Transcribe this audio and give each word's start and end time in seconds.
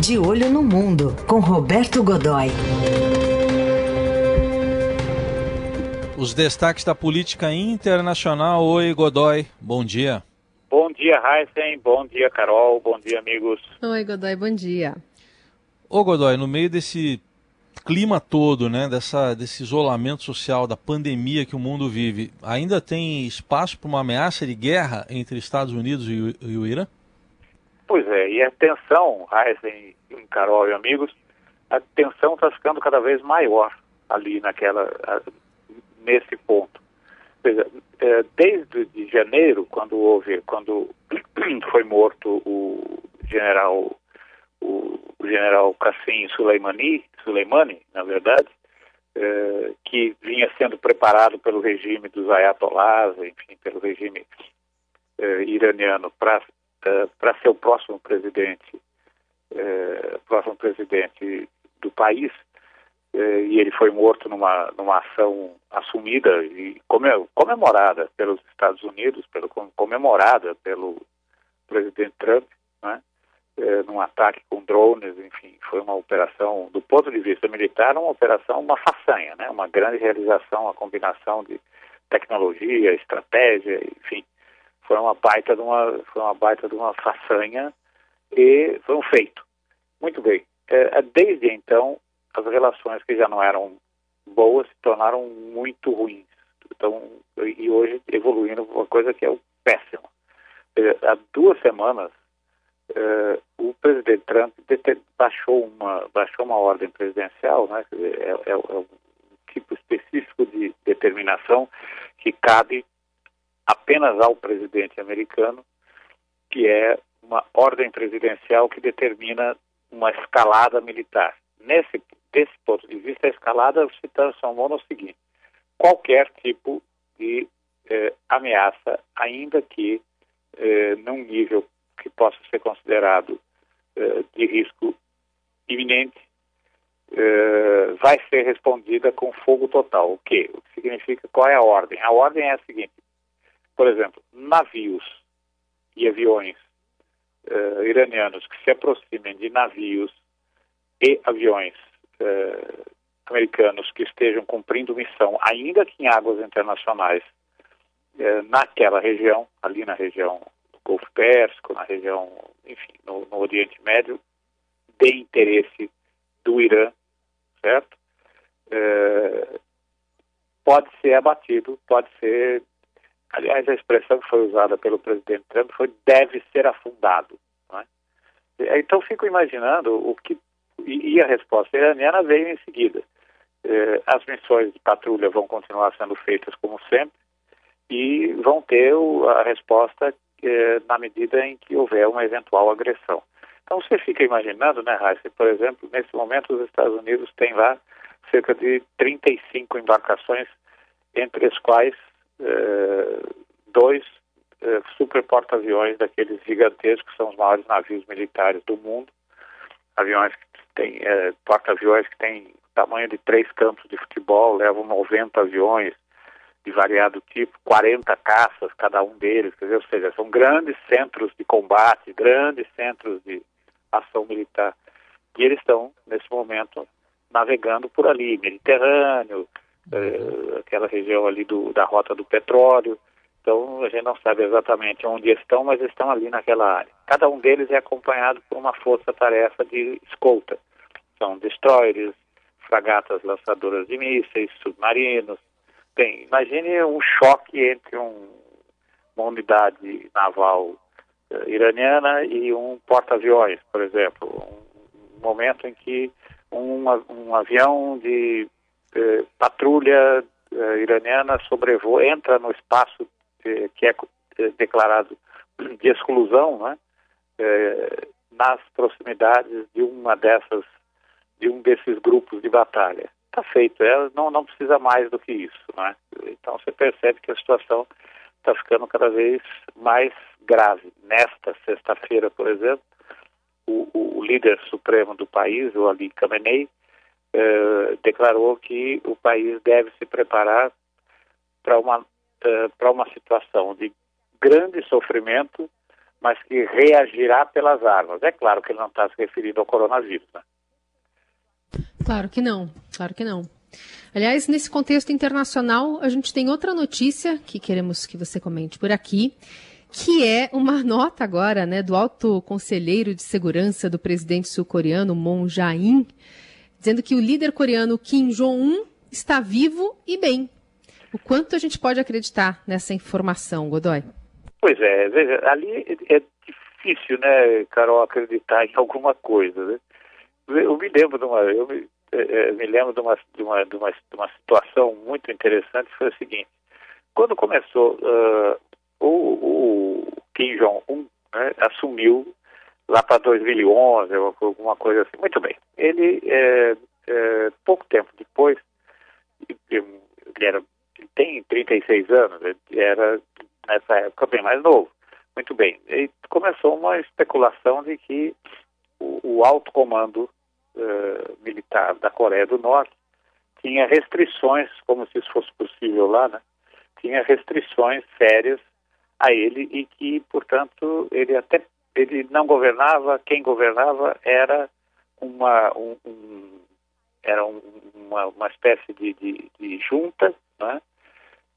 De 0.00 0.16
Olho 0.16 0.48
no 0.48 0.62
Mundo, 0.62 1.14
com 1.26 1.40
Roberto 1.40 2.02
Godoy. 2.02 2.46
Os 6.16 6.32
destaques 6.32 6.84
da 6.84 6.94
política 6.94 7.52
internacional. 7.52 8.64
Oi, 8.64 8.94
Godoy. 8.94 9.44
Bom 9.60 9.84
dia. 9.84 10.22
Bom 10.70 10.90
dia, 10.90 11.20
Heisen. 11.22 11.78
Bom 11.84 12.06
dia, 12.06 12.30
Carol. 12.30 12.80
Bom 12.80 12.98
dia, 12.98 13.18
amigos. 13.18 13.60
Oi, 13.82 14.02
Godoy. 14.02 14.34
Bom 14.36 14.54
dia. 14.54 14.96
Ô, 15.86 16.02
Godoy, 16.02 16.38
no 16.38 16.48
meio 16.48 16.70
desse 16.70 17.20
clima 17.84 18.18
todo, 18.20 18.70
né, 18.70 18.88
dessa, 18.88 19.34
desse 19.34 19.62
isolamento 19.62 20.22
social, 20.22 20.66
da 20.66 20.78
pandemia 20.78 21.44
que 21.44 21.54
o 21.54 21.58
mundo 21.58 21.90
vive, 21.90 22.32
ainda 22.42 22.80
tem 22.80 23.26
espaço 23.26 23.78
para 23.78 23.88
uma 23.88 24.00
ameaça 24.00 24.46
de 24.46 24.54
guerra 24.54 25.06
entre 25.10 25.38
Estados 25.38 25.74
Unidos 25.74 26.08
e 26.08 26.20
o, 26.20 26.50
e 26.50 26.56
o 26.56 26.66
Irã? 26.66 26.86
Pois 27.90 28.06
é, 28.06 28.30
e 28.30 28.40
a 28.40 28.52
tensão, 28.52 29.26
Heisen, 29.32 29.96
Carol 30.30 30.68
e 30.68 30.72
amigos, 30.72 31.12
a 31.70 31.80
tensão 31.80 32.34
está 32.34 32.48
ficando 32.52 32.78
cada 32.78 33.00
vez 33.00 33.20
maior 33.20 33.76
ali 34.08 34.38
naquela, 34.38 34.88
nesse 35.98 36.36
ponto. 36.36 36.80
Seja, 37.42 37.66
é, 37.98 38.24
desde 38.36 38.84
de 38.84 39.08
janeiro, 39.08 39.66
quando 39.68 39.96
houve, 39.96 40.40
quando 40.42 40.88
foi 41.72 41.82
morto 41.82 42.40
o 42.46 43.02
general 43.28 43.98
o, 44.60 44.96
general 45.24 45.74
Qassim 45.74 46.28
Soleimani, 46.36 47.04
Soleimani, 47.24 47.82
na 47.92 48.04
verdade, 48.04 48.46
é, 49.16 49.72
que 49.84 50.16
vinha 50.22 50.48
sendo 50.56 50.78
preparado 50.78 51.40
pelo 51.40 51.60
regime 51.60 52.08
dos 52.08 52.30
ayatollahs, 52.30 53.18
enfim, 53.18 53.58
pelo 53.60 53.80
regime 53.80 54.24
é, 55.18 55.42
iraniano 55.42 56.12
para 56.20 56.40
para 57.18 57.34
ser 57.40 57.48
o 57.48 57.54
próximo 57.54 57.98
presidente, 57.98 58.80
próximo 60.26 60.56
presidente 60.56 61.48
do 61.80 61.90
país, 61.90 62.32
eh, 63.12 63.42
e 63.42 63.60
ele 63.60 63.70
foi 63.72 63.90
morto 63.90 64.28
numa, 64.28 64.72
numa 64.76 64.98
ação 64.98 65.56
assumida 65.70 66.44
e 66.44 66.80
comemorada 67.34 68.08
pelos 68.16 68.40
Estados 68.50 68.82
Unidos, 68.82 69.26
pelo, 69.32 69.48
comemorada 69.48 70.54
pelo 70.56 70.96
presidente 71.66 72.14
Trump, 72.18 72.44
né? 72.82 73.02
num 73.86 74.00
ataque 74.00 74.40
com 74.48 74.62
drones, 74.62 75.18
enfim, 75.18 75.54
foi 75.68 75.80
uma 75.80 75.94
operação, 75.94 76.70
do 76.72 76.80
ponto 76.80 77.10
de 77.10 77.18
vista 77.18 77.46
militar, 77.46 77.94
uma 77.96 78.10
operação, 78.10 78.60
uma 78.60 78.76
façanha, 78.78 79.34
né? 79.36 79.50
uma 79.50 79.68
grande 79.68 79.98
realização, 79.98 80.68
a 80.68 80.74
combinação 80.74 81.44
de 81.44 81.60
tecnologia, 82.08 82.94
estratégia, 82.94 83.80
enfim, 83.98 84.24
foi 84.90 84.98
uma 84.98 85.14
baita 85.14 85.54
de 85.54 85.62
uma, 85.62 86.00
foi 86.12 86.20
uma 86.20 86.34
baita 86.34 86.68
de 86.68 86.74
uma 86.74 86.92
façanha 86.94 87.72
e 88.36 88.80
foi 88.84 88.96
um 88.96 89.02
feito. 89.02 89.40
Muito 90.00 90.20
bem. 90.20 90.44
É, 90.66 91.00
desde 91.00 91.46
então, 91.46 91.96
as 92.34 92.44
relações 92.46 93.00
que 93.04 93.14
já 93.14 93.28
não 93.28 93.40
eram 93.40 93.76
boas 94.26 94.66
se 94.66 94.74
tornaram 94.82 95.28
muito 95.28 95.92
ruins. 95.92 96.26
Então, 96.74 97.08
e 97.36 97.70
hoje 97.70 98.02
evoluindo 98.10 98.64
uma 98.64 98.84
coisa 98.84 99.14
que 99.14 99.24
é 99.24 99.38
péssima. 99.62 100.08
Há 101.02 101.16
duas 101.32 101.60
semanas, 101.60 102.10
uh, 102.90 103.42
o 103.58 103.72
presidente 103.74 104.24
Trump 104.26 104.52
baixou 105.16 105.66
uma, 105.66 106.08
baixou 106.12 106.44
uma 106.44 106.56
ordem 106.56 106.90
presidencial, 106.90 107.68
né, 107.68 107.84
é, 107.92 108.50
é, 108.50 108.50
é 108.50 108.56
um 108.56 108.86
tipo 109.52 109.74
específico 109.74 110.46
de 110.46 110.74
determinação 110.84 111.68
que 112.18 112.32
cabe 112.32 112.84
apenas 113.70 114.20
ao 114.20 114.34
presidente 114.34 115.00
americano, 115.00 115.64
que 116.50 116.66
é 116.66 116.98
uma 117.22 117.44
ordem 117.54 117.90
presidencial 117.90 118.68
que 118.68 118.80
determina 118.80 119.56
uma 119.90 120.10
escalada 120.10 120.80
militar. 120.80 121.34
Nesse 121.60 122.02
desse 122.32 122.52
ponto 122.64 122.86
de 122.86 122.96
vista, 122.96 123.26
a 123.26 123.30
escalada 123.30 123.86
se 124.00 124.08
transformou 124.08 124.68
no 124.68 124.80
seguinte: 124.82 125.16
qualquer 125.76 126.30
tipo 126.42 126.82
de 127.18 127.46
eh, 127.88 128.12
ameaça, 128.28 129.00
ainda 129.16 129.60
que 129.62 130.00
eh, 130.56 130.96
num 130.96 131.24
nível 131.24 131.66
que 132.00 132.08
possa 132.10 132.38
ser 132.50 132.60
considerado 132.60 133.40
eh, 133.96 134.24
de 134.34 134.46
risco 134.46 134.94
iminente, 135.68 136.18
eh, 137.12 137.94
vai 138.02 138.18
ser 138.28 138.42
respondida 138.42 139.12
com 139.12 139.32
fogo 139.32 139.68
total. 139.68 140.12
O 140.12 140.18
que? 140.18 140.50
O 140.54 140.60
que 140.62 140.74
significa 140.74 141.28
qual 141.32 141.48
é 141.48 141.54
a 141.54 141.62
ordem? 141.62 142.00
A 142.00 142.12
ordem 142.12 142.44
é 142.44 142.52
a 142.52 142.60
seguinte: 142.66 142.92
por 143.80 143.88
exemplo, 143.88 144.22
navios 144.30 145.02
e 145.96 146.06
aviões 146.06 146.54
eh, 147.46 147.88
iranianos 147.88 148.46
que 148.46 148.62
se 148.62 148.72
aproximem 148.72 149.34
de 149.38 149.48
navios 149.48 150.12
e 151.00 151.18
aviões 151.24 151.72
eh, 152.18 152.74
americanos 153.24 153.90
que 153.92 154.02
estejam 154.02 154.44
cumprindo 154.44 154.94
missão, 154.94 155.38
ainda 155.40 155.86
que 155.86 155.94
em 155.98 156.08
águas 156.08 156.44
internacionais, 156.44 157.22
eh, 158.18 158.42
naquela 158.42 159.00
região, 159.00 159.48
ali 159.62 159.82
na 159.86 159.94
região 159.94 160.42
do 160.74 160.78
Golfo 160.84 161.10
Pérsico, 161.14 161.72
na 161.72 161.84
região, 161.84 162.30
enfim, 162.66 162.92
no, 163.06 163.26
no 163.30 163.38
Oriente 163.38 163.80
Médio, 163.82 164.20
de 165.00 165.08
interesse 165.08 165.90
do 166.44 166.60
Irã, 166.60 166.92
certo? 167.62 167.96
Pode 170.66 170.90
ser 171.00 171.14
abatido, 171.14 171.78
pode 171.88 172.10
ser. 172.20 172.62
Aliás, 173.32 173.68
a 173.68 173.74
expressão 173.74 174.18
que 174.18 174.28
foi 174.28 174.46
usada 174.46 174.76
pelo 174.76 174.98
presidente 174.98 175.44
Trump 175.48 175.70
foi 175.72 175.92
deve 176.06 176.42
ser 176.52 176.66
afundado. 176.66 177.38
É? 178.58 178.78
Então, 178.78 179.00
fico 179.00 179.26
imaginando 179.26 179.94
o 179.94 180.14
que 180.16 180.36
e, 180.86 181.20
a 181.20 181.26
resposta 181.26 181.76
iraniana 181.76 182.22
veio 182.22 182.48
em 182.48 182.58
seguida. 182.64 183.02
Eh, 183.64 184.02
as 184.06 184.24
missões 184.26 184.72
de 184.72 184.78
patrulha 184.80 185.28
vão 185.28 185.46
continuar 185.46 185.94
sendo 185.96 186.14
feitas 186.14 186.54
como 186.56 186.80
sempre 186.88 187.18
e 187.90 188.32
vão 188.34 188.62
ter 188.62 188.94
a 189.36 189.42
resposta 189.42 190.14
eh, 190.42 190.80
na 190.88 190.98
medida 190.98 191.44
em 191.44 191.56
que 191.56 191.76
houver 191.76 192.08
uma 192.08 192.24
eventual 192.24 192.70
agressão. 192.70 193.22
Então 193.64 193.80
você 193.80 193.98
fica 193.98 194.24
imaginando, 194.24 194.82
né, 194.82 194.94
Raíssa, 194.94 195.30
por 195.30 195.46
exemplo, 195.46 195.88
nesse 195.92 196.14
momento 196.14 196.54
os 196.54 196.64
Estados 196.64 196.98
Unidos 196.98 197.30
têm 197.36 197.52
lá 197.52 197.78
cerca 198.30 198.54
de 198.54 198.82
35 198.96 199.78
embarcações, 199.78 200.48
entre 201.14 201.46
as 201.46 201.58
quais 201.58 201.94
dois 203.72 204.04
eh, 204.62 204.82
super 204.96 205.22
porta-aviões 205.22 205.96
daqueles 205.98 206.38
gigantescos, 206.44 207.10
que 207.10 207.16
são 207.16 207.30
os 207.30 207.36
maiores 207.36 207.66
navios 207.66 208.04
militares 208.06 208.62
do 208.66 208.76
mundo, 208.76 209.08
aviões 209.96 210.34
que 210.34 210.60
tem 210.74 210.98
é, 211.02 211.32
porta-aviões 211.44 212.06
que 212.08 212.18
tem 212.18 212.54
tamanho 212.74 213.08
de 213.08 213.18
três 213.18 213.50
campos 213.52 213.88
de 213.88 213.96
futebol, 213.96 214.56
levam 214.56 214.84
90 214.84 215.40
aviões 215.40 215.94
de 216.64 216.72
variado 216.72 217.22
tipo, 217.32 217.58
40 217.64 218.14
caças 218.18 218.70
cada 218.76 219.02
um 219.02 219.16
deles, 219.16 219.54
quer 219.54 219.64
dizer, 219.64 219.76
ou 219.76 219.82
seja, 219.84 220.12
são 220.14 220.28
grandes 220.28 220.76
centros 220.88 221.32
de 221.38 221.44
combate, 221.44 222.12
grandes 222.12 222.66
centros 222.76 223.22
de 223.24 223.42
ação 223.90 224.26
militar. 224.26 224.74
E 225.38 225.42
eles 225.42 225.58
estão, 225.58 225.90
nesse 226.06 226.30
momento, 226.30 226.86
navegando 227.30 227.88
por 227.88 228.06
ali, 228.06 228.36
Mediterrâneo, 228.38 229.48
aquela 230.58 230.86
região 230.86 231.26
ali 231.26 231.44
do, 231.44 231.72
da 231.72 231.84
rota 231.84 232.14
do 232.14 232.24
petróleo. 232.24 232.98
Então, 233.40 233.82
a 233.82 233.88
gente 233.88 234.04
não 234.04 234.16
sabe 234.16 234.44
exatamente 234.44 235.06
onde 235.06 235.30
estão, 235.30 235.64
mas 235.64 235.80
estão 235.80 236.10
ali 236.10 236.28
naquela 236.28 236.78
área. 236.78 236.92
Cada 237.06 237.28
um 237.28 237.40
deles 237.40 237.70
é 237.70 237.76
acompanhado 237.76 238.40
por 238.48 238.58
uma 238.58 238.74
força-tarefa 238.74 239.64
de 239.64 240.00
escolta 240.10 240.58
são 241.20 241.38
destroyers, 241.38 242.14
fragatas 242.66 243.22
lançadoras 243.22 243.86
de 243.86 243.98
mísseis, 243.98 244.50
submarinos. 244.62 245.38
Bem, 245.94 246.24
imagine 246.24 246.82
um 246.82 246.98
choque 247.00 247.60
entre 247.60 247.96
um, 247.96 248.28
uma 249.14 249.26
unidade 249.26 250.10
naval 250.14 250.70
uh, 251.30 251.48
iraniana 251.48 252.24
e 252.24 252.52
um 252.54 252.80
porta-aviões, 252.86 253.60
por 253.70 253.82
exemplo. 253.82 254.28
Um, 254.28 255.18
um, 255.18 255.20
momento 255.20 255.66
em 255.66 255.74
que 255.74 256.10
um, 256.50 256.84
um 257.10 257.34
avião 257.34 257.98
de 257.98 258.48
uh, 258.96 259.26
patrulha 259.38 260.24
uh, 260.52 260.76
iraniana 260.76 261.38
sobrevoa, 261.48 262.04
entra 262.04 262.38
no 262.38 262.50
espaço 262.50 263.06
que 263.74 263.86
é 263.86 263.94
declarado 264.58 265.16
de 265.80 265.88
exclusão, 265.88 266.58
né? 266.58 266.78
nas 268.32 268.60
proximidades 268.76 269.66
de 269.74 269.82
uma 269.82 270.14
dessas 270.14 270.62
de 271.40 271.48
um 271.48 271.62
desses 271.62 271.98
grupos 271.98 272.42
de 272.42 272.50
batalha. 272.50 273.08
Está 273.26 273.42
feito, 273.42 273.82
é, 273.82 274.10
não, 274.14 274.30
não 274.30 274.44
precisa 274.44 274.78
mais 274.78 275.10
do 275.10 275.18
que 275.18 275.32
isso. 275.32 275.64
Né? 275.76 275.96
Então 276.26 276.58
você 276.58 276.70
percebe 276.70 277.20
que 277.20 277.30
a 277.30 277.36
situação 277.36 277.86
está 278.38 278.54
ficando 278.54 278.86
cada 278.86 279.08
vez 279.08 279.40
mais 279.76 280.12
grave. 280.42 280.92
Nesta 281.04 281.54
sexta-feira, 281.64 282.30
por 282.30 282.48
exemplo, 282.48 282.82
o, 283.66 283.88
o, 283.94 284.24
líder 284.24 284.58
supremo 284.68 285.14
do 285.14 285.26
país, 285.26 285.74
o 285.74 285.88
Ali 285.88 286.10
Khamenei, 286.10 286.68
eh, 287.32 287.98
declarou 288.02 288.56
que 288.56 289.00
o 289.04 289.14
país 289.16 289.60
deve 289.62 289.90
se 289.98 290.06
preparar 290.06 290.72
para 291.62 291.78
uma, 291.78 292.04
eh, 292.44 292.68
para 292.76 292.90
uma 292.90 293.08
situação 293.12 293.74
de 293.74 293.92
grande 294.40 294.82
sofrimento, 294.88 295.68
mas 296.20 296.42
que 296.44 296.64
reagirá 296.64 297.46
pelas 297.46 297.84
armas. 297.84 298.22
É 298.22 298.32
claro 298.32 298.62
que 298.62 298.72
ele 298.72 298.78
não 298.78 298.88
está 298.88 299.08
se 299.08 299.14
referindo 299.18 299.60
ao 299.60 299.66
coronavírus. 299.66 300.26
Né? 300.34 300.40
Claro 302.04 302.28
que 302.28 302.40
não, 302.40 302.68
claro 302.96 303.14
que 303.14 303.24
não. 303.24 303.42
Aliás, 304.14 304.48
nesse 304.48 304.68
contexto 304.68 305.12
internacional, 305.12 306.00
a 306.02 306.08
gente 306.08 306.34
tem 306.34 306.48
outra 306.48 306.74
notícia 306.74 307.38
que 307.38 307.60
queremos 307.60 308.06
que 308.06 308.16
você 308.16 308.40
comente 308.40 308.78
por 308.78 308.90
aqui, 308.90 309.34
que 309.92 310.26
é 310.26 310.50
uma 310.52 310.82
nota 310.84 311.22
agora, 311.22 311.64
né, 311.64 311.82
do 311.82 311.94
alto 311.94 312.42
conselheiro 312.42 313.14
de 313.14 313.22
segurança 313.22 313.88
do 313.88 313.98
presidente 313.98 314.48
sul-coreano 314.48 315.14
Moon 315.14 315.48
Jae-in, 315.48 316.06
dizendo 316.80 317.02
que 317.02 317.14
o 317.14 317.20
líder 317.20 317.52
coreano 317.52 317.98
Kim 317.98 318.28
Jong-un 318.30 318.86
está 319.12 319.38
vivo 319.38 319.96
e 320.06 320.18
bem. 320.18 320.50
O 321.12 321.18
quanto 321.18 321.54
a 321.54 321.58
gente 321.58 321.78
pode 321.78 322.00
acreditar 322.00 322.62
nessa 322.66 322.94
informação, 322.94 323.68
Godoy? 323.68 324.02
Pois 324.60 324.80
é, 324.80 325.08
veja, 325.08 325.40
ali 325.44 325.98
é 326.08 326.22
difícil, 326.46 327.18
né, 327.18 327.64
Carol, 327.70 328.02
acreditar 328.02 328.64
em 328.64 328.72
alguma 328.74 329.14
coisa. 329.14 329.64
Né? 329.64 329.78
Eu 330.48 330.76
me 330.78 330.88
lembro 330.88 331.18
de 331.18 331.24
uma, 331.24 331.40
eu 331.40 331.66
me, 331.66 331.86
é, 332.12 332.52
me 332.52 332.66
lembro 332.66 332.92
de 332.92 333.00
uma, 333.00 333.18
de, 333.36 333.42
uma, 333.42 333.64
de, 333.64 333.76
uma, 333.76 333.90
de 333.90 334.14
uma 334.14 334.28
situação 334.28 334.94
muito 335.06 335.30
interessante, 335.30 335.90
foi 335.98 336.08
o 336.08 336.14
seguinte, 336.14 336.48
quando 337.14 337.36
começou, 337.36 337.98
uh, 338.02 338.56
o, 339.00 339.06
o, 339.06 340.08
Kim 340.34 340.56
Jong-un 340.56 341.06
né, 341.34 341.52
assumiu 341.58 342.34
lá 342.90 343.02
para 343.02 343.18
2011, 343.18 344.12
alguma 344.14 344.76
coisa 344.76 345.02
assim. 345.02 345.16
Muito 345.18 345.40
bem. 345.40 345.56
Ele, 345.78 346.20
é, 346.26 346.76
é, 347.06 347.50
pouco 347.64 347.84
tempo 347.86 348.10
depois, 348.18 348.58
ele, 349.70 349.84
era, 350.40 350.62
ele 350.98 351.08
tem 351.14 351.42
36 351.44 352.10
anos, 352.10 352.42
ele 352.42 352.80
era 352.80 353.20
nessa 353.66 353.94
época 353.96 354.26
bem 354.26 354.42
mais 354.42 354.62
novo. 354.62 354.90
Muito 355.36 355.54
bem. 355.54 355.80
E 355.88 356.10
começou 356.28 356.76
uma 356.76 356.98
especulação 356.98 357.82
de 357.82 357.96
que 357.96 358.34
o, 358.98 359.20
o 359.22 359.44
alto 359.44 359.70
comando 359.72 360.28
uh, 360.74 361.38
militar 361.42 361.94
da 361.94 362.10
Coreia 362.10 362.46
do 362.46 362.58
Norte 362.58 362.92
tinha 363.62 363.86
restrições, 363.86 364.68
como 364.86 365.06
se 365.06 365.18
isso 365.18 365.32
fosse 365.32 365.50
possível 365.56 366.06
lá, 366.06 366.28
né? 366.28 366.40
Tinha 367.00 367.22
restrições 367.22 368.02
sérias 368.18 368.60
a 369.18 369.32
ele 369.32 369.68
e 369.70 369.86
que, 369.86 370.20
portanto, 370.30 371.08
ele 371.12 371.36
até 371.36 371.62
ele 372.00 372.26
não 372.30 372.46
governava, 372.46 373.20
quem 373.24 373.42
governava 373.42 374.16
era 374.24 374.68
uma 375.20 375.72
um, 375.76 375.96
um, 376.04 376.60
era 377.22 377.44
um, 377.44 377.60
uma, 377.94 378.26
uma 378.26 378.48
espécie 378.48 378.92
de, 378.94 379.12
de, 379.14 379.50
de 379.58 379.78
junta, 379.78 380.34
né? 380.58 380.80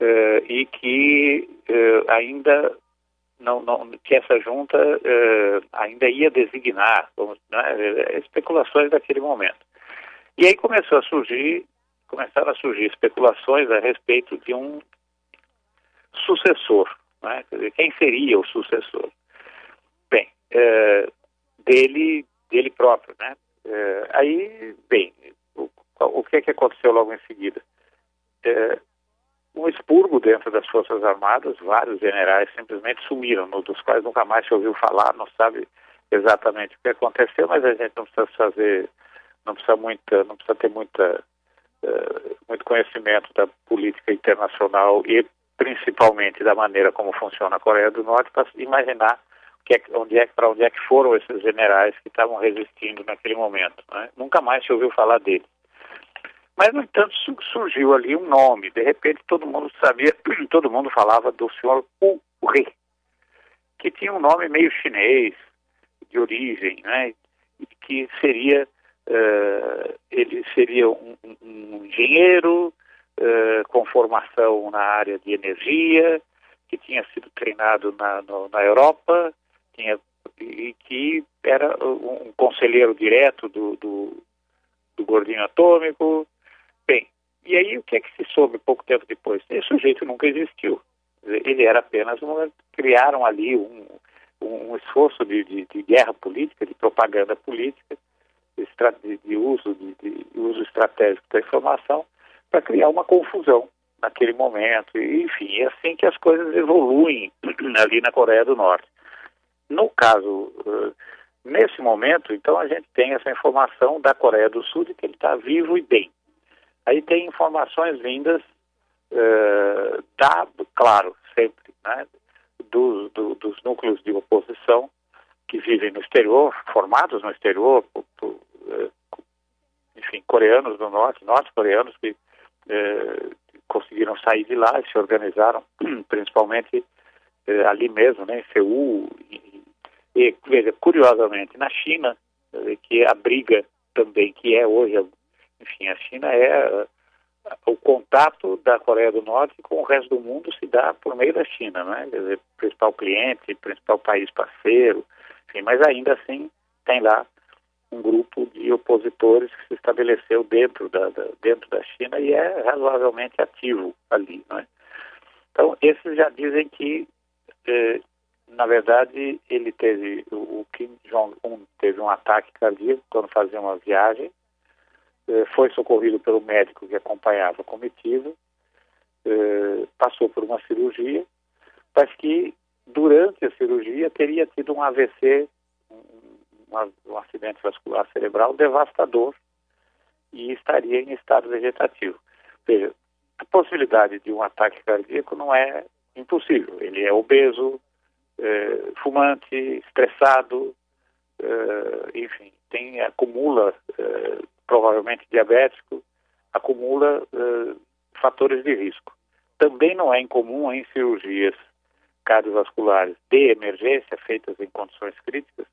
Uh, 0.01 0.45
e 0.51 0.65
que 0.65 1.49
uh, 1.69 2.11
ainda 2.11 2.75
não, 3.39 3.61
não, 3.61 3.89
que 4.03 4.15
essa 4.15 4.39
junta 4.39 4.77
uh, 4.77 5.65
ainda 5.73 6.09
ia 6.09 6.31
designar, 6.31 7.09
vamos, 7.15 7.37
né, 7.51 8.17
especulações 8.19 8.89
daquele 8.89 9.19
momento. 9.19 9.59
E 10.37 10.47
aí 10.47 10.55
começou 10.55 10.97
a 10.97 11.03
surgir, 11.03 11.65
começaram 12.07 12.51
a 12.51 12.55
surgir 12.55 12.85
especulações 12.85 13.69
a 13.69 13.79
respeito 13.79 14.37
de 14.39 14.53
um 14.53 14.81
sucessor, 16.25 16.89
né, 17.21 17.43
dizer, 17.51 17.71
quem 17.71 17.91
seria 17.99 18.39
o 18.39 18.45
sucessor? 18.45 19.09
Uh, 20.53 21.11
dele, 21.65 22.25
dele 22.49 22.69
próprio, 22.69 23.15
né? 23.19 23.35
Uh, 23.65 24.07
aí, 24.11 24.75
bem, 24.89 25.13
o, 25.55 25.69
o 25.99 26.23
que 26.23 26.37
é 26.37 26.41
que 26.41 26.51
aconteceu 26.51 26.91
logo 26.91 27.13
em 27.13 27.19
seguida? 27.27 27.61
um 29.55 29.69
expurgo 29.69 30.19
dentro 30.19 30.51
das 30.51 30.67
Forças 30.67 31.03
Armadas, 31.03 31.55
vários 31.59 31.99
generais 31.99 32.49
simplesmente 32.57 33.01
sumiram, 33.07 33.47
dos 33.61 33.79
quais 33.81 34.03
nunca 34.03 34.25
mais 34.25 34.45
se 34.47 34.53
ouviu 34.53 34.73
falar, 34.73 35.13
não 35.15 35.27
sabe 35.37 35.67
exatamente 36.11 36.75
o 36.75 36.79
que 36.81 36.89
aconteceu, 36.89 37.47
mas 37.47 37.63
a 37.63 37.73
gente 37.73 37.93
não 37.95 38.05
precisa 38.05 38.27
fazer, 38.37 38.89
não 39.45 39.53
precisa 39.53 39.75
muita, 39.75 40.23
não 40.23 40.35
precisa 40.35 40.55
ter 40.55 40.69
muita, 40.69 41.23
uh, 41.83 42.37
muito 42.47 42.65
conhecimento 42.65 43.29
da 43.35 43.47
política 43.65 44.11
internacional 44.11 45.03
e 45.05 45.25
principalmente 45.57 46.43
da 46.43 46.55
maneira 46.55 46.91
como 46.91 47.13
funciona 47.13 47.55
a 47.55 47.59
Coreia 47.59 47.91
do 47.91 48.03
Norte 48.03 48.31
para 48.31 48.47
imaginar 48.55 49.19
que 49.65 49.73
é, 49.73 49.81
onde 49.93 50.17
é, 50.17 50.25
para 50.27 50.49
onde 50.49 50.63
é 50.63 50.69
que 50.69 50.79
foram 50.87 51.15
esses 51.15 51.41
generais 51.41 51.95
que 52.01 52.09
estavam 52.09 52.37
resistindo 52.37 53.03
naquele 53.05 53.35
momento. 53.35 53.83
Né? 53.91 54.09
Nunca 54.17 54.41
mais 54.41 54.65
se 54.65 54.73
ouviu 54.73 54.91
falar 54.91 55.19
deles. 55.19 55.47
Mas, 56.55 56.71
no 56.71 56.81
entanto, 56.81 57.13
surgiu 57.51 57.93
ali 57.93 58.15
um 58.15 58.27
nome. 58.27 58.69
De 58.71 58.83
repente, 58.83 59.21
todo 59.27 59.47
mundo 59.47 59.71
sabia, 59.83 60.13
todo 60.49 60.69
mundo 60.69 60.89
falava 60.89 61.31
do 61.31 61.49
senhor 61.53 61.85
Wu 62.01 62.21
Ri, 62.49 62.67
que 63.79 63.89
tinha 63.89 64.13
um 64.13 64.19
nome 64.19 64.47
meio 64.49 64.71
chinês, 64.71 65.33
de 66.09 66.19
origem, 66.19 66.79
né? 66.83 67.13
Que 67.81 68.07
seria, 68.21 68.67
uh, 69.09 69.99
ele 70.11 70.45
seria 70.53 70.89
um, 70.89 71.17
um 71.41 71.85
engenheiro 71.85 72.71
uh, 73.19 73.67
com 73.69 73.85
formação 73.85 74.69
na 74.69 74.79
área 74.79 75.17
de 75.17 75.33
energia, 75.33 76.21
que 76.69 76.77
tinha 76.77 77.03
sido 77.13 77.29
treinado 77.31 77.95
na, 77.97 78.21
no, 78.21 78.47
na 78.49 78.63
Europa, 78.63 79.33
tinha, 79.75 79.99
e 80.39 80.75
que 80.79 81.23
era 81.43 81.75
um 81.85 82.31
conselheiro 82.37 82.95
direto 82.95 83.49
do, 83.49 83.75
do, 83.77 84.23
do 84.97 85.05
gordinho 85.05 85.43
atômico, 85.43 86.27
Bem, 86.87 87.07
e 87.45 87.55
aí 87.55 87.77
o 87.77 87.83
que 87.83 87.97
é 87.97 87.99
que 87.99 88.15
se 88.15 88.25
soube 88.33 88.57
pouco 88.57 88.83
tempo 88.83 89.05
depois? 89.07 89.41
Esse 89.49 89.67
sujeito 89.67 90.05
nunca 90.05 90.27
existiu. 90.27 90.81
Ele 91.25 91.63
era 91.63 91.79
apenas 91.79 92.21
uma. 92.21 92.49
criaram 92.73 93.25
ali 93.25 93.55
um, 93.55 93.85
um 94.41 94.75
esforço 94.75 95.23
de, 95.25 95.43
de, 95.45 95.65
de 95.73 95.83
guerra 95.83 96.13
política, 96.13 96.65
de 96.65 96.73
propaganda 96.73 97.35
política, 97.35 97.97
de, 98.57 99.19
de 99.25 99.37
uso, 99.37 99.73
de, 99.75 100.25
uso 100.35 100.61
estratégico 100.63 101.25
da 101.31 101.39
informação, 101.39 102.05
para 102.51 102.61
criar 102.61 102.89
uma 102.89 103.05
confusão 103.05 103.69
naquele 104.01 104.33
momento. 104.33 104.97
Enfim, 104.97 105.61
é 105.61 105.67
assim 105.67 105.95
que 105.95 106.05
as 106.05 106.17
coisas 106.17 106.53
evoluem 106.55 107.31
ali 107.79 108.01
na 108.01 108.11
Coreia 108.11 108.43
do 108.43 108.55
Norte. 108.55 108.87
No 109.73 109.89
caso, 109.89 110.53
uh, 110.65 110.95
nesse 111.43 111.81
momento, 111.81 112.31
então, 112.31 112.57
a 112.57 112.67
gente 112.67 112.87
tem 112.93 113.13
essa 113.13 113.31
informação 113.31 113.99
da 113.99 114.13
Coreia 114.13 114.49
do 114.49 114.63
Sul 114.63 114.85
de 114.85 114.93
que 114.93 115.05
ele 115.05 115.15
está 115.15 115.35
vivo 115.35 115.77
e 115.77 115.81
bem. 115.81 116.11
Aí 116.85 117.01
tem 117.01 117.25
informações 117.25 117.99
vindas 117.99 118.41
uh, 119.11 120.03
da, 120.17 120.47
claro, 120.75 121.15
sempre, 121.33 121.73
né, 121.83 122.05
do, 122.71 123.09
do, 123.09 123.35
dos 123.35 123.61
núcleos 123.63 124.01
de 124.03 124.11
oposição 124.11 124.89
que 125.47 125.59
vivem 125.59 125.91
no 125.91 126.01
exterior, 126.01 126.55
formados 126.71 127.23
no 127.23 127.31
exterior, 127.31 127.83
por, 127.93 128.05
por, 128.17 128.29
uh, 128.29 128.91
enfim, 129.97 130.23
coreanos 130.27 130.77
do 130.77 130.89
norte, 130.89 131.25
norte-coreanos 131.25 131.95
que 131.97 132.15
conseguiram 133.67 134.15
sair 134.19 134.45
de 134.45 134.55
lá 134.55 134.79
e 134.79 134.89
se 134.89 134.97
organizaram, 134.97 135.63
principalmente 136.07 136.83
ali 137.67 137.89
mesmo, 137.89 138.25
né, 138.25 138.39
em 138.39 138.53
Seul, 138.53 139.09
e, 139.29 139.42
e 140.15 140.35
veja, 140.47 140.73
curiosamente, 140.73 141.57
na 141.57 141.69
China, 141.69 142.15
que 142.83 143.05
abriga 143.05 143.65
também, 143.93 144.31
que 144.33 144.55
é 144.55 144.65
hoje 144.65 144.97
enfim, 145.63 145.87
a 145.87 145.95
China 145.95 146.27
é 146.27 146.85
o 147.65 147.75
contato 147.77 148.57
da 148.63 148.79
Coreia 148.79 149.11
do 149.11 149.21
Norte 149.21 149.55
com 149.63 149.81
o 149.81 149.83
resto 149.83 150.15
do 150.15 150.21
mundo 150.21 150.53
se 150.53 150.65
dá 150.67 150.93
por 150.93 151.15
meio 151.15 151.33
da 151.33 151.43
China, 151.43 151.83
né? 151.83 152.07
Quer 152.09 152.19
dizer, 152.19 152.39
principal 152.57 152.93
cliente, 152.93 153.55
principal 153.55 153.99
país 153.99 154.29
parceiro, 154.31 155.05
enfim, 155.49 155.61
mas 155.61 155.81
ainda 155.81 156.13
assim 156.13 156.49
tem 156.85 157.01
lá 157.01 157.25
um 157.91 158.01
grupo 158.01 158.49
de 158.53 158.71
opositores 158.71 159.51
que 159.55 159.67
se 159.67 159.73
estabeleceu 159.75 160.43
dentro 160.43 160.89
da, 160.89 161.09
da 161.09 161.27
dentro 161.41 161.69
da 161.69 161.83
China 161.83 162.19
e 162.19 162.33
é 162.33 162.61
razoavelmente 162.61 163.35
ativo 163.39 163.93
ali, 164.09 164.43
né? 164.49 164.67
Então, 165.51 165.77
esses 165.81 166.15
já 166.15 166.29
dizem 166.29 166.67
que, 166.67 167.07
eh, 167.67 168.01
na 168.47 168.65
verdade, 168.65 169.39
ele 169.49 169.71
teve, 169.71 170.25
o 170.31 170.65
Kim 170.73 170.97
Jong-un 171.05 171.65
teve 171.79 171.99
um 171.99 172.09
ataque 172.09 172.51
cardíaco 172.53 173.03
quando 173.09 173.27
fazia 173.29 173.59
uma 173.59 173.77
viagem 173.77 174.31
eh, 175.27 175.45
foi 175.55 175.69
socorrido 175.69 176.19
pelo 176.19 176.41
médico 176.41 176.87
que 176.87 176.95
acompanhava 176.95 177.61
a 177.61 177.65
comitiva, 177.65 178.31
eh, 179.25 179.87
passou 179.97 180.27
por 180.29 180.43
uma 180.43 180.59
cirurgia, 180.67 181.25
mas 181.95 182.13
que 182.15 182.53
durante 182.85 183.45
a 183.45 183.51
cirurgia 183.51 184.09
teria 184.09 184.45
tido 184.47 184.73
um 184.73 184.81
AVC, 184.81 185.47
um, 185.89 187.17
acidente 187.17 187.61
vascular 187.63 188.07
cerebral 188.11 188.53
devastador 188.53 189.33
e 190.33 190.51
estaria 190.51 190.99
em 191.01 191.13
estado 191.13 191.47
vegetativo. 191.47 192.19
Veja, 192.65 192.91
a 193.37 193.45
possibilidade 193.45 194.19
de 194.19 194.31
um 194.31 194.41
ataque 194.41 194.83
cardíaco 194.83 195.35
não 195.35 195.53
é 195.53 195.85
impossível. 196.15 196.77
Ele 196.81 197.03
é 197.03 197.13
obeso, 197.13 197.79
é, 198.39 198.91
fumante, 199.01 199.55
estressado, 199.55 200.75
é, 201.39 202.19
enfim, 202.19 202.51
tem 202.69 203.01
acumula 203.01 203.73
é, 203.97 204.39
provavelmente 204.67 205.25
diabético, 205.31 206.03
acumula 206.53 207.25
fatores 208.21 208.63
de 208.63 208.75
risco. 208.75 209.11
Também 209.57 209.95
não 209.95 210.13
é 210.13 210.21
incomum 210.21 210.71
em 210.71 210.85
cirurgias 210.93 211.55
cardiovasculares 212.25 213.15
de 213.29 213.51
emergência, 213.51 214.17
feitas 214.25 214.59
em 214.59 214.67
condições 214.67 215.15
críticas, 215.25 215.65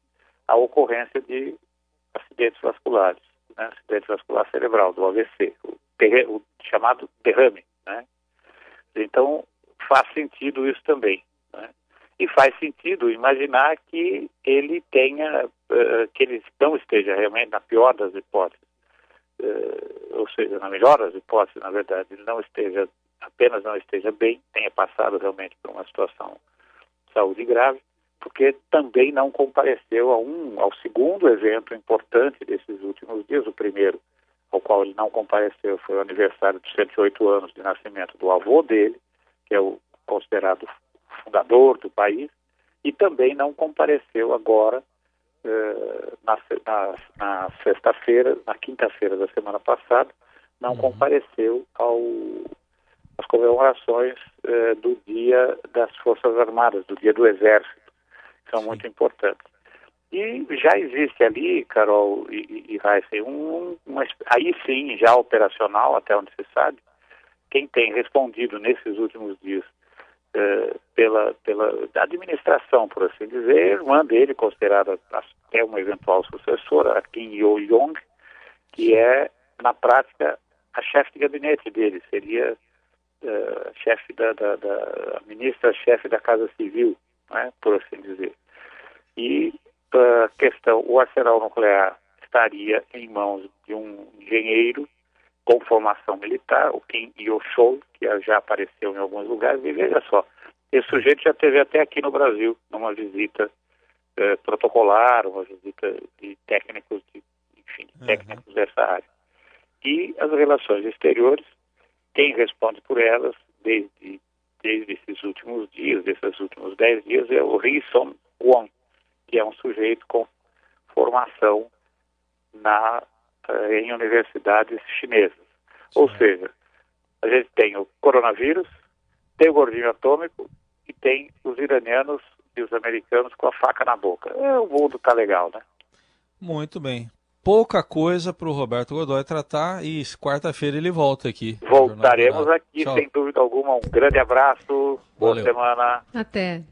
a 0.49 0.57
ocorrência 0.57 1.21
de 1.21 1.55
acidentes 2.15 2.61
vasculares, 2.61 3.23
né? 3.57 3.71
acidente 3.73 4.09
vascular 4.09 4.49
cerebral, 4.51 4.93
do 4.93 5.07
AVC, 5.07 5.55
o, 5.65 5.77
o 6.29 6.43
chamado 6.63 7.09
derrame. 7.23 7.65
Né? 7.87 8.05
Então, 8.97 9.45
faz 9.89 10.13
sentido 10.13 10.69
isso 10.69 10.83
também. 10.85 11.23
E 12.21 12.29
faz 12.29 12.55
sentido 12.59 13.11
imaginar 13.11 13.79
que 13.89 14.31
ele 14.45 14.83
tenha, 14.93 15.47
uh, 15.47 16.09
que 16.13 16.23
ele 16.23 16.45
não 16.61 16.77
esteja 16.77 17.17
realmente, 17.17 17.51
na 17.51 17.61
pior 17.61 17.95
das 17.95 18.15
hipóteses, 18.15 18.63
uh, 19.41 20.19
ou 20.19 20.29
seja, 20.29 20.59
na 20.59 20.69
melhor 20.69 20.99
das 20.99 21.15
hipóteses, 21.15 21.63
na 21.63 21.71
verdade, 21.71 22.09
ele 22.11 22.25
não 22.25 22.39
esteja, 22.39 22.87
apenas 23.23 23.65
não 23.65 23.75
esteja 23.75 24.13
bem, 24.13 24.39
tenha 24.53 24.71
passado 24.71 25.17
realmente 25.17 25.57
por 25.63 25.71
uma 25.71 25.83
situação 25.85 26.37
de 27.07 27.15
saúde 27.15 27.43
grave, 27.47 27.81
porque 28.21 28.55
também 28.71 29.13
não 29.13 29.31
compareceu 29.31 30.11
a 30.11 30.19
um, 30.19 30.61
ao 30.61 30.75
segundo 30.75 31.27
evento 31.27 31.75
importante 31.75 32.45
desses 32.45 32.83
últimos 32.83 33.27
dias, 33.29 33.47
o 33.47 33.53
primeiro 33.53 33.99
ao 34.53 34.61
qual 34.61 34.85
ele 34.85 34.93
não 34.95 35.09
compareceu 35.09 35.79
foi 35.79 35.97
o 35.97 36.01
aniversário 36.03 36.61
de 36.61 36.71
108 36.75 37.29
anos 37.31 37.55
de 37.55 37.63
nascimento 37.63 38.19
do 38.19 38.31
avô 38.31 38.61
dele, 38.63 39.01
que 39.47 39.55
é 39.55 39.61
o 39.61 39.79
considerado 40.05 40.69
fundador 41.23 41.79
do 41.79 41.91
país, 41.91 42.31
e 42.85 42.93
também 42.93 43.35
não 43.35 43.53
compareceu 43.53 44.33
agora 44.33 44.83
eh, 45.45 46.13
na, 46.25 46.39
na, 46.67 46.95
na 47.17 47.51
sexta-feira, 47.63 48.37
na 48.47 48.55
quinta-feira 48.55 49.17
da 49.17 49.27
semana 49.29 49.59
passada, 49.59 50.11
não 50.61 50.73
uhum. 50.73 50.79
compareceu 50.79 51.67
ao, 51.75 51.99
às 53.19 53.27
comemorações 53.27 54.19
eh, 54.45 54.75
do 54.77 54.99
Dia 55.07 55.59
das 55.73 55.95
Forças 55.99 56.37
Armadas, 56.39 56.85
do 56.87 56.97
Dia 56.97 57.13
do 57.13 57.27
Exército, 57.27 57.93
que 58.45 58.51
são 58.51 58.61
Sim. 58.61 58.67
muito 58.67 58.87
importantes. 58.87 59.51
E 60.13 60.45
já 60.57 60.77
existe 60.77 61.23
ali, 61.23 61.65
Carol 61.67 62.27
e, 62.31 62.65
e 62.69 62.81
Heisen, 62.85 63.23
um, 63.23 63.77
uma, 63.87 64.05
aí 64.27 64.55
sim, 64.67 64.99
já 64.99 65.15
operacional, 65.15 65.97
até 65.97 66.17
onde 66.17 66.31
se 66.33 66.45
sabe, 66.53 66.79
quem 67.51 67.69
tem 67.69 67.93
respondido 67.95 68.59
nesses 68.59 68.99
últimos 68.99 69.39
dias 69.41 69.65
eh, 70.35 70.77
pela, 70.95 71.35
pela 71.45 71.89
administração, 71.97 72.89
por 72.89 73.05
assim 73.05 73.27
dizer, 73.27 73.79
irmã 73.79 74.05
dele, 74.05 74.35
considerada 74.35 74.99
até 75.13 75.65
uma 75.65 75.81
eventual 75.81 76.25
sucessora, 76.25 76.99
a 76.99 77.03
Kim 77.03 77.35
Yo-Yong, 77.35 77.99
que 78.73 78.95
é, 78.95 79.31
na 79.63 79.75
prática, 79.75 80.39
a 80.75 80.83
chefe 80.83 81.13
de 81.15 81.19
gabinete 81.21 81.69
dele, 81.71 82.03
seria 82.11 82.57
uh, 83.23 83.71
chefe 83.83 84.13
da, 84.13 84.33
da, 84.33 84.57
da 84.57 85.21
ministra-chefe 85.27 86.09
da 86.09 86.21
Casa 86.21 86.49
Civil, 86.57 86.97
né, 87.31 87.53
por 87.61 87.75
assim 87.75 88.01
dizer. 88.01 88.33
E 89.17 89.53
a 89.93 90.31
questão, 90.39 90.85
o 90.87 91.01
arsenal 91.01 91.41
nuclear 91.41 91.99
estaria 92.23 92.85
em 92.95 93.09
mãos 93.09 93.49
de 93.67 93.75
um 93.75 94.07
engenheiro 94.21 94.89
com 95.51 95.59
formação 95.65 96.17
militar, 96.17 96.71
o 96.73 96.81
Kim 96.83 97.13
Yo-chol, 97.19 97.81
que 97.95 98.07
já 98.21 98.37
apareceu 98.37 98.95
em 98.95 98.99
alguns 98.99 99.27
lugares, 99.27 99.65
e 99.65 99.73
veja 99.73 100.01
só, 100.09 100.25
esse 100.71 100.89
sujeito 100.89 101.23
já 101.25 101.35
teve 101.35 101.59
até 101.59 101.81
aqui 101.81 102.01
no 102.01 102.13
Brasil, 102.13 102.57
numa 102.71 102.95
visita 102.95 103.51
eh, 104.17 104.37
protocolar, 104.37 105.27
uma 105.27 105.43
visita 105.43 105.93
de 106.21 106.39
técnicos, 106.47 107.03
de, 107.13 107.21
enfim, 107.59 107.89
uhum. 108.01 108.07
técnicos 108.07 108.55
dessa 108.55 108.81
área. 108.81 109.09
E 109.85 110.15
as 110.21 110.31
relações 110.31 110.85
exteriores, 110.85 111.45
quem 112.15 112.33
responde 112.33 112.81
por 112.83 113.01
elas, 113.01 113.35
desde, 113.65 114.21
desde 114.63 114.93
esses 114.93 115.21
últimos 115.25 115.69
dias, 115.73 116.05
desses 116.05 116.39
últimos 116.39 116.77
dez 116.77 117.03
dias, 117.03 117.29
é 117.29 117.43
o 117.43 117.57
Ri 117.57 117.83
Son 117.91 118.15
Won, 118.41 118.69
que 119.27 119.37
é 119.37 119.45
um 119.45 119.53
sujeito 119.55 120.07
com 120.07 120.29
formação 120.95 121.69
na, 122.55 123.03
em 123.71 123.93
universidades 123.93 124.81
chinesas. 124.99 125.33
Sim. 125.93 126.01
Ou 126.01 126.11
seja, 126.17 126.51
a 127.23 127.29
gente 127.29 127.49
tem 127.55 127.77
o 127.77 127.87
coronavírus, 128.01 128.69
tem 129.39 129.51
o 129.51 129.55
gordinho 129.55 129.91
atômico 129.91 130.49
e 130.89 130.93
tem 130.93 131.31
os 131.45 131.59
iranianos 131.59 132.23
e 132.57 132.63
os 132.63 132.73
americanos 132.73 133.33
com 133.35 133.49
a 133.49 133.53
faca 133.53 133.85
na 133.85 133.97
boca. 133.97 134.31
É, 134.31 134.59
o 134.59 134.67
mundo 134.67 134.99
tá 134.99 135.13
legal, 135.13 135.51
né? 135.55 135.61
Muito 136.41 136.81
bem. 136.81 137.11
Pouca 137.43 137.83
coisa 137.83 138.35
para 138.35 138.49
o 138.49 138.53
Roberto 138.53 138.95
Godoy 138.95 139.25
tratar 139.25 139.83
e 139.83 140.03
quarta-feira 140.21 140.77
ele 140.77 140.91
volta 140.91 141.29
aqui. 141.29 141.59
Voltaremos 141.63 142.47
aqui, 142.49 142.85
Tchau. 142.85 142.95
sem 142.95 143.11
dúvida 143.13 143.41
alguma. 143.41 143.77
Um 143.77 143.91
grande 143.91 144.19
abraço, 144.19 145.01
boa 145.19 145.35
Valeu. 145.35 145.45
semana. 145.45 146.05
Até. 146.13 146.63